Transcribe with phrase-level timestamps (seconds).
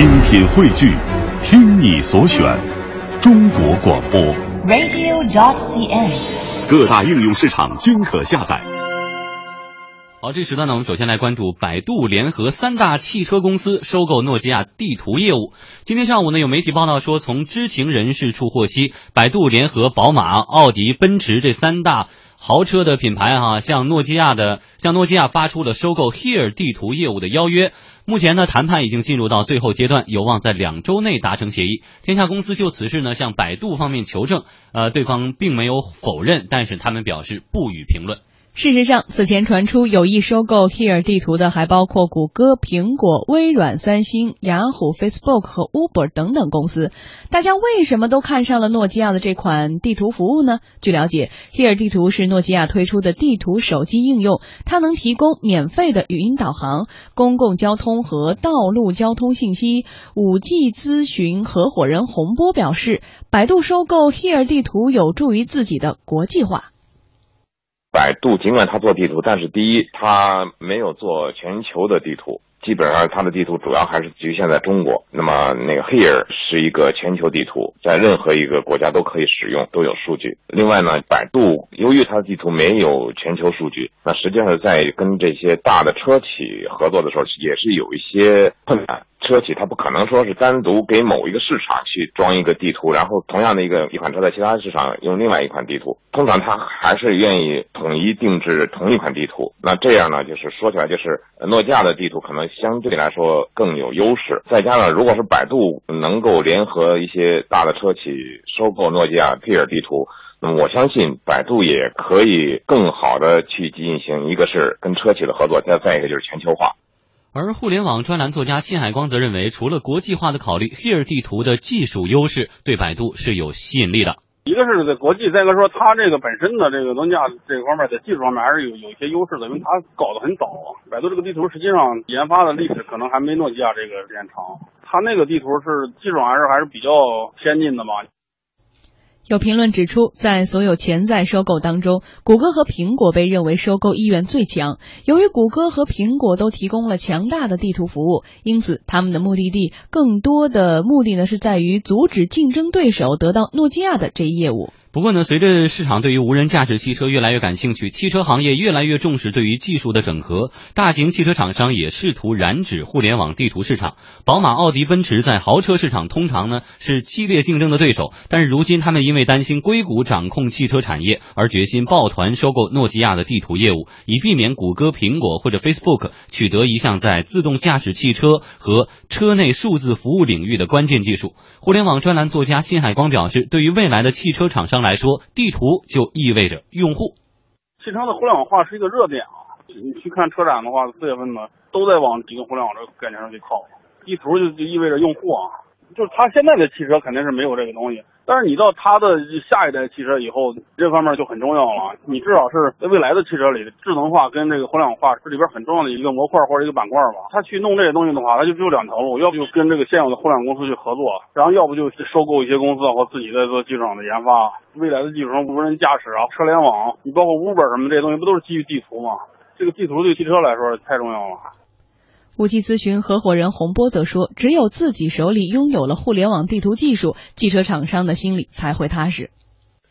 [0.00, 0.96] 精品汇聚，
[1.42, 2.42] 听你所选，
[3.20, 4.18] 中国广播。
[4.66, 6.70] radio.dot.cn，。
[6.70, 8.62] 各大应用市场均可下载。
[10.22, 15.52] 好，这时段呢，我们首先来关注百度联合三大汽车公司收购诺基亚地图业务。
[15.84, 22.08] 今天上午呢，有媒体报道说，从知情人士处获悉，百度联合宝马、奥迪、奔驰这三大
[22.42, 27.74] 豪车的品牌哈、向诺基亚的向诺基亚发出了收购 Here 地图业务的邀约。
[28.06, 31.82] 目前呢，谈判已经进入到最后阶段，有望在两周内达成协议。
[32.02, 38.20] 天下公司就此事呢向百度方面求证，呃，对方并没有否认，但是他们表示不予评论。
[38.52, 46.90] 事实上，此前传出有意收购 Here 地图的还包括谷歌、苹果、微软、三星、雅虎、Facebook 和 Uber 等等公司。
[47.30, 50.58] 大家为什么都看上了诺基亚的这款地图服务呢？
[50.82, 59.86] 据了解，Here 地图是诺基亚推出的地图手机应用，它能提供免费的语音导航、公共交通和道路交通信息。
[60.14, 66.72] 五 G 咨询合伙人洪波表示，百度收购 Here 地图有助于自己的国际化。
[67.92, 75.04] 百度尽管它做地图，但是第一，它没有做全球的地图，基本上它的地图主要还是局限在中国。
[75.10, 80.38] 那么那个 Here 是一个全球地图，在任何一个国家都可以使用，都有数据。
[80.48, 89.06] 另外呢，百度由于它的地图没有全球数据，那实际上在跟这些大的车企合作的时候，也是有一些困难。
[89.20, 95.98] 车企它不可能说是单独给某一个市场去装一个地图，然后同样的一个一款车在其他市场用另外一款地图。
[96.10, 99.52] 通常它还是愿意统一定制同一款地图。
[99.62, 104.42] 那这样呢，就是说起来就是诺基亚的地图可能相对来说更有优势。
[104.48, 108.00] 再加上如果是百度能够联合一些大的车企
[108.46, 110.06] 收购诺基亚 Here 地图。
[110.40, 116.76] 那么我相信百度也可以更好的去进行，一个是跟车企的合作，再再一个就是全球化。
[117.34, 124.18] 而互联网专栏作家辛海光则认为，除了国际化的考虑，Here 地图的技术优势对百度是有吸引力的。
[124.44, 130.46] 一个是在国际，再一个说它这个本身的这个诺基亚这方面在技术方面还是有有一些优势的，因为它搞得很早。
[130.90, 136.90] 百度这个地图实际上研发的历史可能还没诺基亚这个时间长，它那个地图是技术还是还是比较
[137.36, 137.94] 先进的嘛。
[139.30, 144.80] 有评论指出，在所有潜在收购当中，谷歌和苹果被认为收购意愿最强。
[145.04, 154.70] 由于谷歌和苹果都提供了强大的地图服务，因此他们的目的地更多的目的呢是在于阻止竞争对手得到诺基亚的这一业务。
[154.92, 163.94] 不过呢，随着市场对于无人驾驶汽车越来越感兴趣，汽车行业越来越重视对于技术的整合，大型汽车厂商也试图染指互联网地图市场。
[164.24, 181.34] 宝马、奥迪、奔驰在豪车市场通常呢是激烈竞争的对手，但是如今他们因为担心硅谷掌控汽车产业，而决心抱团收购诺基亚的地图业务，以避免谷歌、苹果或者 Facebook 取得一项在自动驾驶汽车和车内数字服务领域的关键技术。
[181.60, 187.14] 互联网专栏作家辛海光表示，对于未来的汽车厂商来说，地图就意味着用户。
[187.84, 189.56] 汽车的互联网化是一个热点啊！
[189.68, 193.64] 你去看车展的话，四月份呢都在往几个互联网这个概念上去靠。
[194.04, 195.60] 地图就就意味着用户啊，
[195.96, 199.18] 就是他现在的汽车肯定是没有这个东西，但是你到他的
[199.50, 201.94] 下一代汽车以后，这方面就很重要了。
[202.06, 207.26] 你至少是在未来的汽车里，智能化跟这个互联网化是里边很重要的一个模块或者一个板块吧。
[207.30, 214.52] 他去弄这些东西的话，他就只有两条路，要不就跟这个现有的互联网公司去合作，然后要不就收购一些公司或自己在做技术上的研发。
[214.76, 219.18] 未来的技术上，无人驾驶啊、车联网，你包括 Uber 什么这些东西，不都是基于地图吗？
[219.58, 221.36] 这个地图对汽车来说太重要了。
[222.40, 229.28] 五 G 咨询合伙人洪波则说：“只有自己手里拥有了互联网地图技术，汽车厂商的心里才会踏实。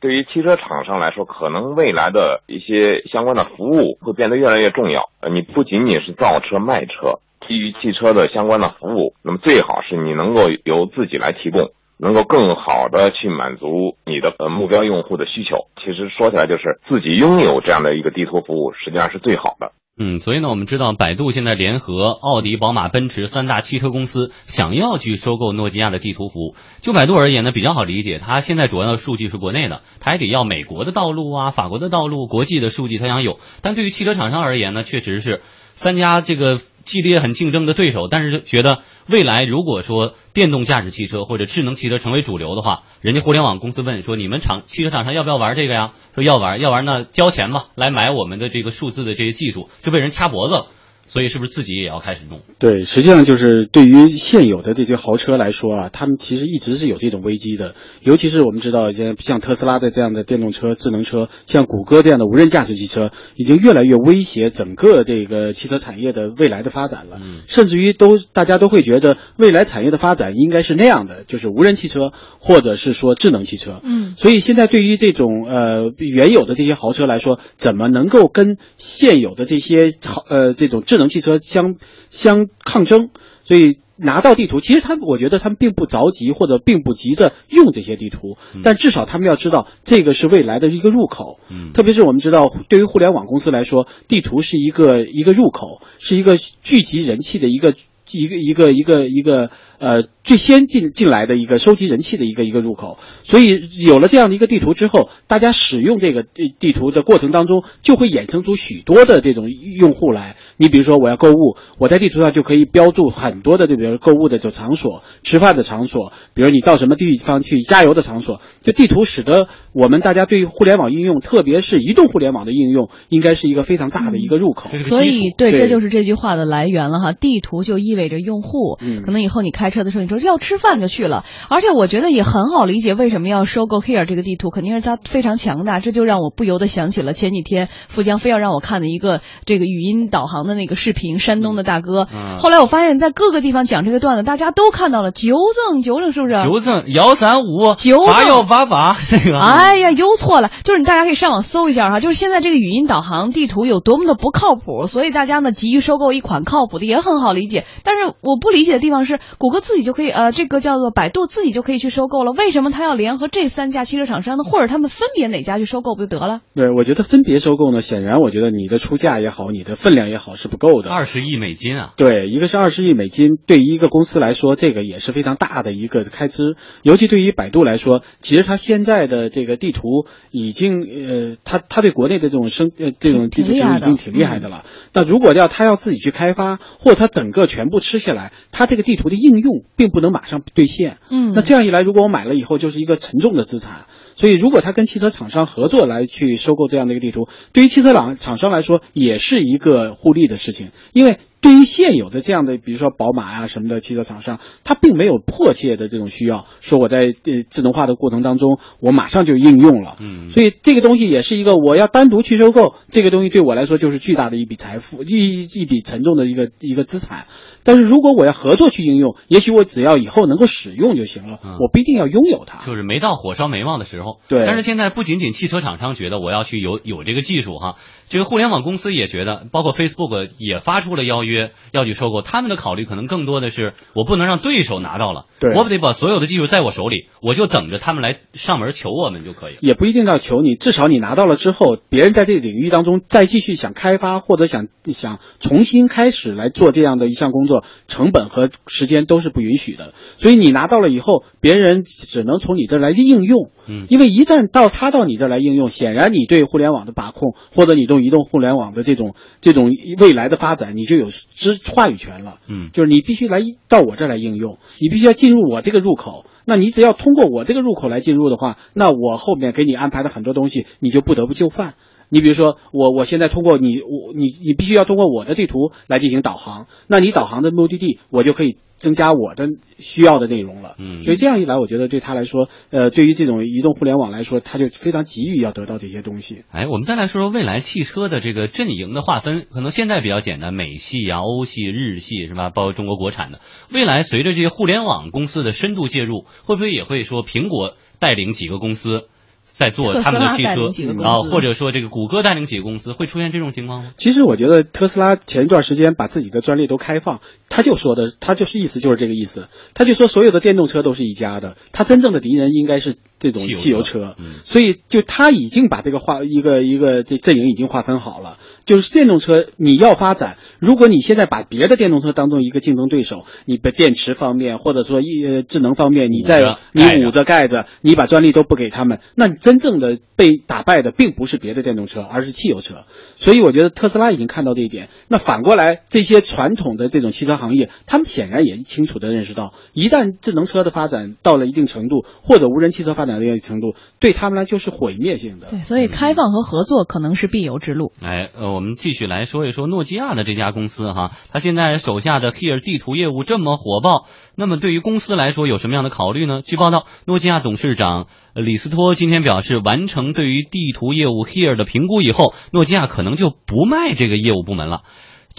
[0.02, 5.12] 对于汽车厂商来说，可能未来的一些相关的服务会变得越来越重要。
[5.22, 15.68] 呃，你不仅仅是造车卖车，基于汽车的相关的服务，那么最好是你能够由自己来提供，能够更好的去满足你的呃目标用户的需求。
[15.78, 26.56] 其实说起来，就是自己拥有这样的一个地图服务，实际上是最好的。”嗯，所以呢，我们知道百度现在联合奥迪、宝马、奔驰三大汽车公司，想要去收购诺基亚的地图服务。
[26.82, 33.42] 就百度而言呢，比较好理解，它现在主要的数据是国内的，它还得要美国的道路啊、法国的道路、国际的数据，它想有。
[33.62, 35.42] 但对于汽车厂商而言呢，确实是
[35.74, 36.58] 三家这个
[36.90, 45.92] 系列很竞争的对手，但是觉得未来如果说电动驾驶汽车或者智能汽车成为主流的话，人家互联网公司问说，你们厂汽车厂商要不要玩这个呀？
[46.16, 50.66] 说要玩，要玩那交钱吧，来买我们的这个数字的这些技术，就被人掐脖子了。
[51.10, 52.40] 所以是不是自己也要开始弄？
[52.60, 57.74] 对，实际上就是对于现有的这些豪车来说啊，他们其实一直是有这种危机的。
[58.02, 67.18] 尤其是我们知道，像像特斯拉的这样的电动车、智能车，像谷歌这样的无人驾驶汽车，已经越来越威胁整个这个汽车产业的未来的发展了。
[67.20, 73.82] 嗯甚至于都大家都会觉得未来产业的发展应该是那样的，就是无人汽车或者是说智能汽车。
[73.84, 81.76] 嗯所以现在对于这种呃原有的这些豪车来说，怎么能够跟现有的这些豪呃这种智能汽车相
[82.10, 83.10] 相抗争？
[83.44, 91.40] 所以拿到地图，其实他们我觉得他们并不着急或者并不急着用这些地图，但至少他们要知道这个是未来的一个入口。
[91.50, 97.74] 嗯特别是我们知道，对于互联网公司来说，地图是一个一个入口，是一个聚集人气的一个
[98.12, 99.50] 一个一个一个一个
[99.80, 102.98] 呃最先进进来的一个收集人气的一个一个入口。
[103.24, 110.36] 所以有了这样的一个地图之后，大家使用这个地地图的过程当中，就会衍生出许多的这种用户来。
[110.58, 118.42] 你比如说，我要购物，我在地图上就可以标注很多的，就比如购物的这种场所、吃饭的场所，比如你到什么地方去加油的场所。
[118.60, 124.70] 这地图使得我们大家对于互联网应用，特别是移动互联网的应用，应该是一个非常大的一个入口。
[124.80, 127.14] 所以，对，对这就是这句话的来源了哈。
[127.14, 131.24] 地图就意味着用户，嗯可能以后你开车的时候，你说要吃饭就去了。
[131.50, 135.80] 而且我觉得也很好理解，为什么要收购 Here 这个地图，肯定是它非常强大。
[135.80, 142.08] 这就让我不由得想起了前几天富江非要让我看的一个这个语音导航的那个视频，山东的大哥。
[142.14, 145.36] 嗯后来我发现，在各个地方讲这个段子，大家都看到了，纠
[145.72, 146.36] 正纠正，是不是？
[146.44, 157.66] 九赠幺三五九八幺八八，这个哎呀，又错了，就是大家可以上网搜一下哈，就是现在这个语音导航地图有多么的不靠谱，所以大家呢急于收购一款靠谱的也很好理解。
[157.84, 164.44] 但是我不理解的地方是，谷歌自己就可以，呃，这个叫做百度自己就可以去收购了，为什么他要联合这三家汽车厂商呢？
[164.44, 166.42] 或者他们分别哪家去收购不就得了？
[166.56, 170.90] 对，我觉得分别收购呢，显然我觉得你的出价也好，你的分量也好是不够的。
[170.90, 171.94] 二十亿美金啊！
[171.98, 176.56] 对，一个是二十亿美金，对于一个公司来说，这个也是非常大的一个开支。
[176.84, 184.66] 尤其对于百度来说，其实它现在的这个地图已经，呃，它它对国内的这种生呃这种地图已经挺厉害的了。
[184.94, 190.98] 那如果要它要自己去开发，或者它整个全部吃下来，它这个地图的应用并不能马上兑现。
[191.10, 193.86] 嗯那这样一来，如果我买了以后就是一个沉重的资产。
[194.16, 209.96] 所以，如果他跟汽车厂商合作来去收购这样的一个地图，对于汽车厂厂商来说也是一个互利的事情，因为对于现有的这样的，比如说宝马啊什么的汽车厂商，它并没有迫切的这种需要，说我在呃智能化的过程当中，我马上就应用了。
[210.00, 217.26] 嗯所以这个东西也是一个我要单独去收购，这个东西对我来说就是巨大的一笔财富，一一笔沉重的一个一个资产。
[217.64, 222.66] 但是如果我要合作去应用，也许我只要以后能够使用就行了，嗯我不一定要拥有它。
[222.66, 224.20] 就是没到火烧眉毛的时候。
[224.28, 227.76] 对但是现在不仅仅汽车厂商觉得我要去有有这个技术哈，
[228.10, 231.29] 这个互联网公司也觉得，包括 Facebook 也发出了邀约
[231.72, 232.22] 要去收购。
[232.22, 239.58] 他们的考虑可能更多的是，我不能让对手拿到了，对我得把所有的技术在我手里，我就等着他们来上门求我们就可以。
[239.62, 249.94] 也不一定要求你，至少你拿到了之后，别人在这个领域当中再继续想开发或者想想重新开始来做这样的一项工作，成本和时间都是不允许的。
[250.18, 253.52] 所以你拿到了以后，别人只能从你这儿来应用。
[253.72, 262.40] 嗯因为一旦到他到你这儿来应用，显然你对互联网的把控，或者你对移动互联网的这种这种未来的发展，你就有知话语权了。
[262.48, 266.26] 嗯就是你必须来到我这儿来应用，你必须要进入我这个入口。
[266.46, 271.76] 那你只要通过我这个入口来进入的话，那我后面给你安排的很多东西，你就不得不就范。
[272.10, 280.76] 你比如说，我我现在通过你，我你你必须要通过我的地图来进行导航，那你导航的目的地，我就可以增加我的需要的内容了。
[280.80, 286.44] 嗯所以这样一来，我觉得对他来说，呃，对于这种移动互联网来说，他就非常急于要得到这些东西。
[286.50, 292.50] 哎，我们再来说说未来汽车的这个阵营的划分，可能现在比较简单，美系啊、欧系、日系是吧？
[292.50, 293.40] 包括中国国产的。
[293.72, 299.10] 未来随着这些互联网公司的深度介入，会不会也会说苹果带领几个公司
[299.60, 303.92] 在做他们的汽车特斯拉带领几个公司啊，或者说这个谷歌带领几个公司，会出现这种情况吗？
[303.98, 332.86] 其实我觉得特斯拉前一段时间把自己的专利都开放，他就说的，他就是意思就是这个意思，他就说所有的电动车都是一家的，他真正的敌人应该是这种汽油车所以就他已经把这个划一个一个这阵营已经划分好了，就是电动车你要发展，如果你现在把别的电动车当做一个竞争对手，你的电池方面或者说一呃智能方面，你在你捂着盖着，你把专利都不给他们，那你真正的被打败的并不是别的电动车，而是汽油车。
[333.18, 334.88] 所以我觉得特斯拉已经看到这一点。
[335.08, 345.48] 那反过来，这些传统的这种汽车行业，他们显然也清楚的认识到，一旦智能车的发展到了一定程度，或者无人汽车发展展的一个程度，对他们来就是毁灭性的。
[345.50, 347.92] 对，所以开放和合作可能是必由之路。
[348.02, 356.42] 哎，呃，我们继续来说一说诺基亚的这家公司哈，它现在手下的 Here 地图业务这么火爆，那么对于公司来说有什么样的考虑呢？
[356.42, 364.84] 据报道，诺基亚董事长李斯托今天表示，完成对于地图业务 Here 的评估以后，诺基亚可能就不卖这个业务部门了。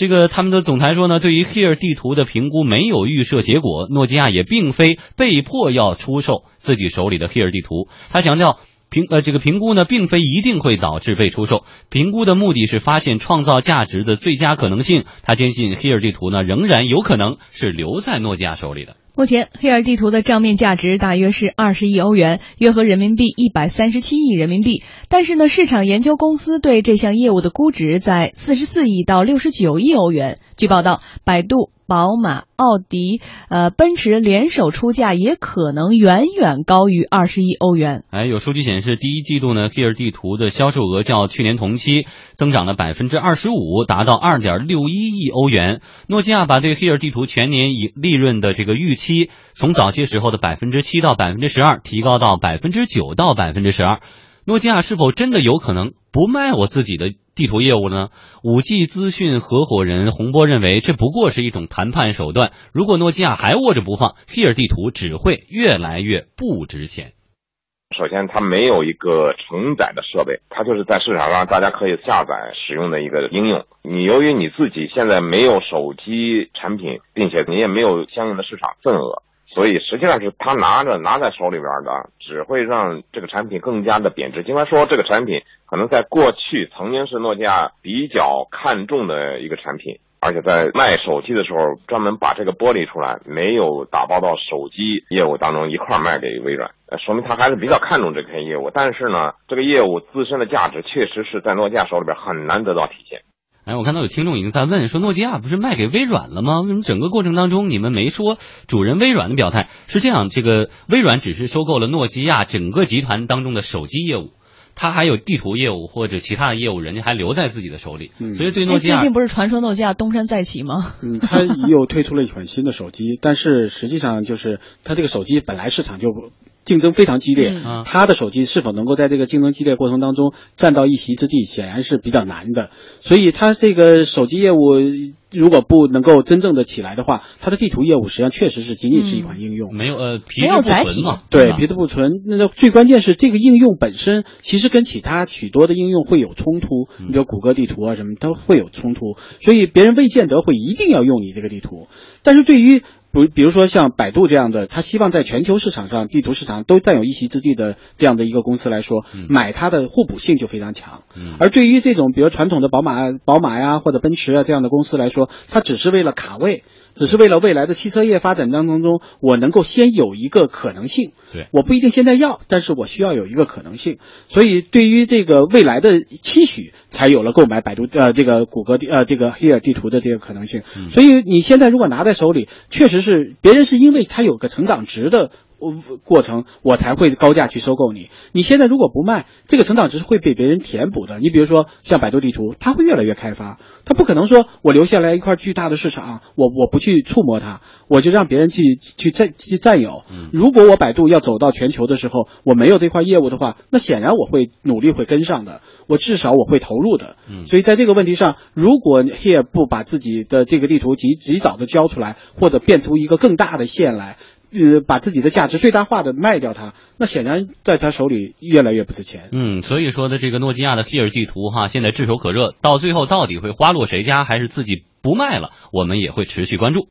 [0.00, 7.86] 这个他们的总裁说呢，对于 Here 地图的评估没有预设结果，诺基亚也并非被迫要出售自己手里的 Here 地图。
[8.08, 8.58] 他强调。
[8.92, 11.64] 评呃，这个评估呢，并非一定会导致被出售。
[11.90, 15.04] 评估的目的是发现创造价值的最佳可能性。
[15.22, 18.96] 他坚信 Here 地图呢，仍然有可能是留在诺基亚手里的。
[19.20, 24.82] 目前，Here 地图的账面价值大约是二十亿欧元，约合人民币一百三十七亿人民币。
[25.10, 30.38] 但是呢，市场研究公司对这项业务的估值在四十四亿到六十九亿欧元。
[30.56, 31.68] 据报道，百度。
[31.90, 38.04] 宝马、奥迪、呃，奔驰联手出价，也可能远远高于二十亿欧元。
[38.10, 42.06] 哎，有数据显示，第一季度呢，Here 地图的销售额较去年同期
[42.36, 45.80] 增长了百分之二十五，达到二点六一亿欧元。
[46.06, 53.98] 诺基亚把对 Here 地图全年以利润的这个预期，从早些时候的百分之七到百分之十二，提高到百分之九到百分之十二。
[54.46, 58.08] 诺基亚是否真的有可能不卖我自己的地图业务呢？
[58.42, 62.52] 五 G 资讯合伙人洪波认为，这不过是一种谈判手段。
[62.72, 67.12] 如果诺基亚还握着不放，Here 地图只会越来越不值钱。
[67.96, 73.64] 首先，它没有一个承载的设备，它就是在市场上大家可以下载使用的一个应用。
[73.82, 79.22] 你由于你自己现在没有手机产品，并且你也没有相应的市场份额。
[79.52, 84.44] 所以实际上是他拿着拿在手里边的，只会让这个产品更加的贬值。
[84.44, 98.70] 尽管说这个产品可能在过去曾经是诺基亚比较看重的一个产品，而且在卖手机的时候专门把这个剥离出来，没有打包到手机业务当中一块卖给微软，说明他还是比较看重这片业务。
[98.72, 103.22] 但是呢，这个业务自身的价值确实是在诺基亚手里边很难得到体现。
[103.64, 106.60] 哎，我看到有听众已经在问说，诺基亚不是卖给微软了吗？
[106.62, 109.68] 为什么整个过程当中你们没说主人微软的表态？
[109.86, 114.30] 是这样，这个微软只是收购了诺基亚整个集团当中的手机业务，
[114.74, 118.12] 它还有地图业务或者其他的业务，人家还留在自己的手里。
[118.18, 120.76] 所以对诺基亚，最近不是传说诺基亚东山再起吗？
[121.02, 126.08] 嗯，它又推出了一款新的手机，但是实际上就是它这个手机本来市场就。
[126.70, 127.52] 竞争非常激烈，
[127.84, 132.70] 他的手机是否能够在这个竞争激烈过程当中占到一席之地，显然是比较难的。
[133.00, 134.78] 所以，他这个手机业务
[135.32, 141.22] 如果不能够真正的起来的话，他的地图业务实际上确实是仅仅是一款应用，没有呃皮质不存嘛？
[141.28, 142.12] 对，皮质不存。
[142.24, 151.88] 那最关键是这个应用本身其实跟其他许多的应用会有冲突，你比如谷歌地图啊什么都会有冲突，所以别人未见得会一定要用你这个地图。
[152.22, 152.82] 但是对于
[153.12, 161.02] 比比如说像百度这样的，他希望在全球市场上地图市场都占有一席之地的这样的一个公司来说，买它的互补性就非常强。
[161.38, 166.64] 而对于这种比如传统的宝马、宝马呀或者奔驰啊这样的公司来说，它只是为了卡位。
[166.92, 171.12] 只是为了未来的汽车业发展当中中，我能够先有一个可能性。
[171.32, 173.98] 对，我不一定现在要，但是我需要有一个可能性。
[174.28, 180.60] 所以对于这个未来的期许，才有了购买百度呃这个谷歌地呃这个 Here 地图的这个可能性。
[180.90, 185.30] 所以你现在如果拿在手里，确实是别人是因为它有个成长值的。
[186.04, 188.08] 过程我才会高价去收购你。
[188.32, 191.18] 你现在如果不卖，这个成长值是会被别人填补的。
[191.20, 200.02] 你比如说像百度地图，它会越来越开发，它不可能说我留下来一块巨大的市场，我我不去触摸它，我就让别人去去占去占有。
[200.32, 207.16] 如果我百度要走到全球的时候，我没有这块业务的话，那显然我会努力会跟上的，我至少我会投入的。
[207.46, 214.16] 所以在这个问题上，如果 Here 不把自己的这个地图及及早的交出来，或者变出一个更大的线来。
[214.52, 219.28] 呃，把自己的价值最大化的卖掉它，那显然在他手里越来越不值钱。
[219.32, 226.90] 嗯，所以说的这个诺基亚的 Here 地图哈，现在炙手可热，到最后到底会花落谁家，还是自己不卖了，我们也会持续关注。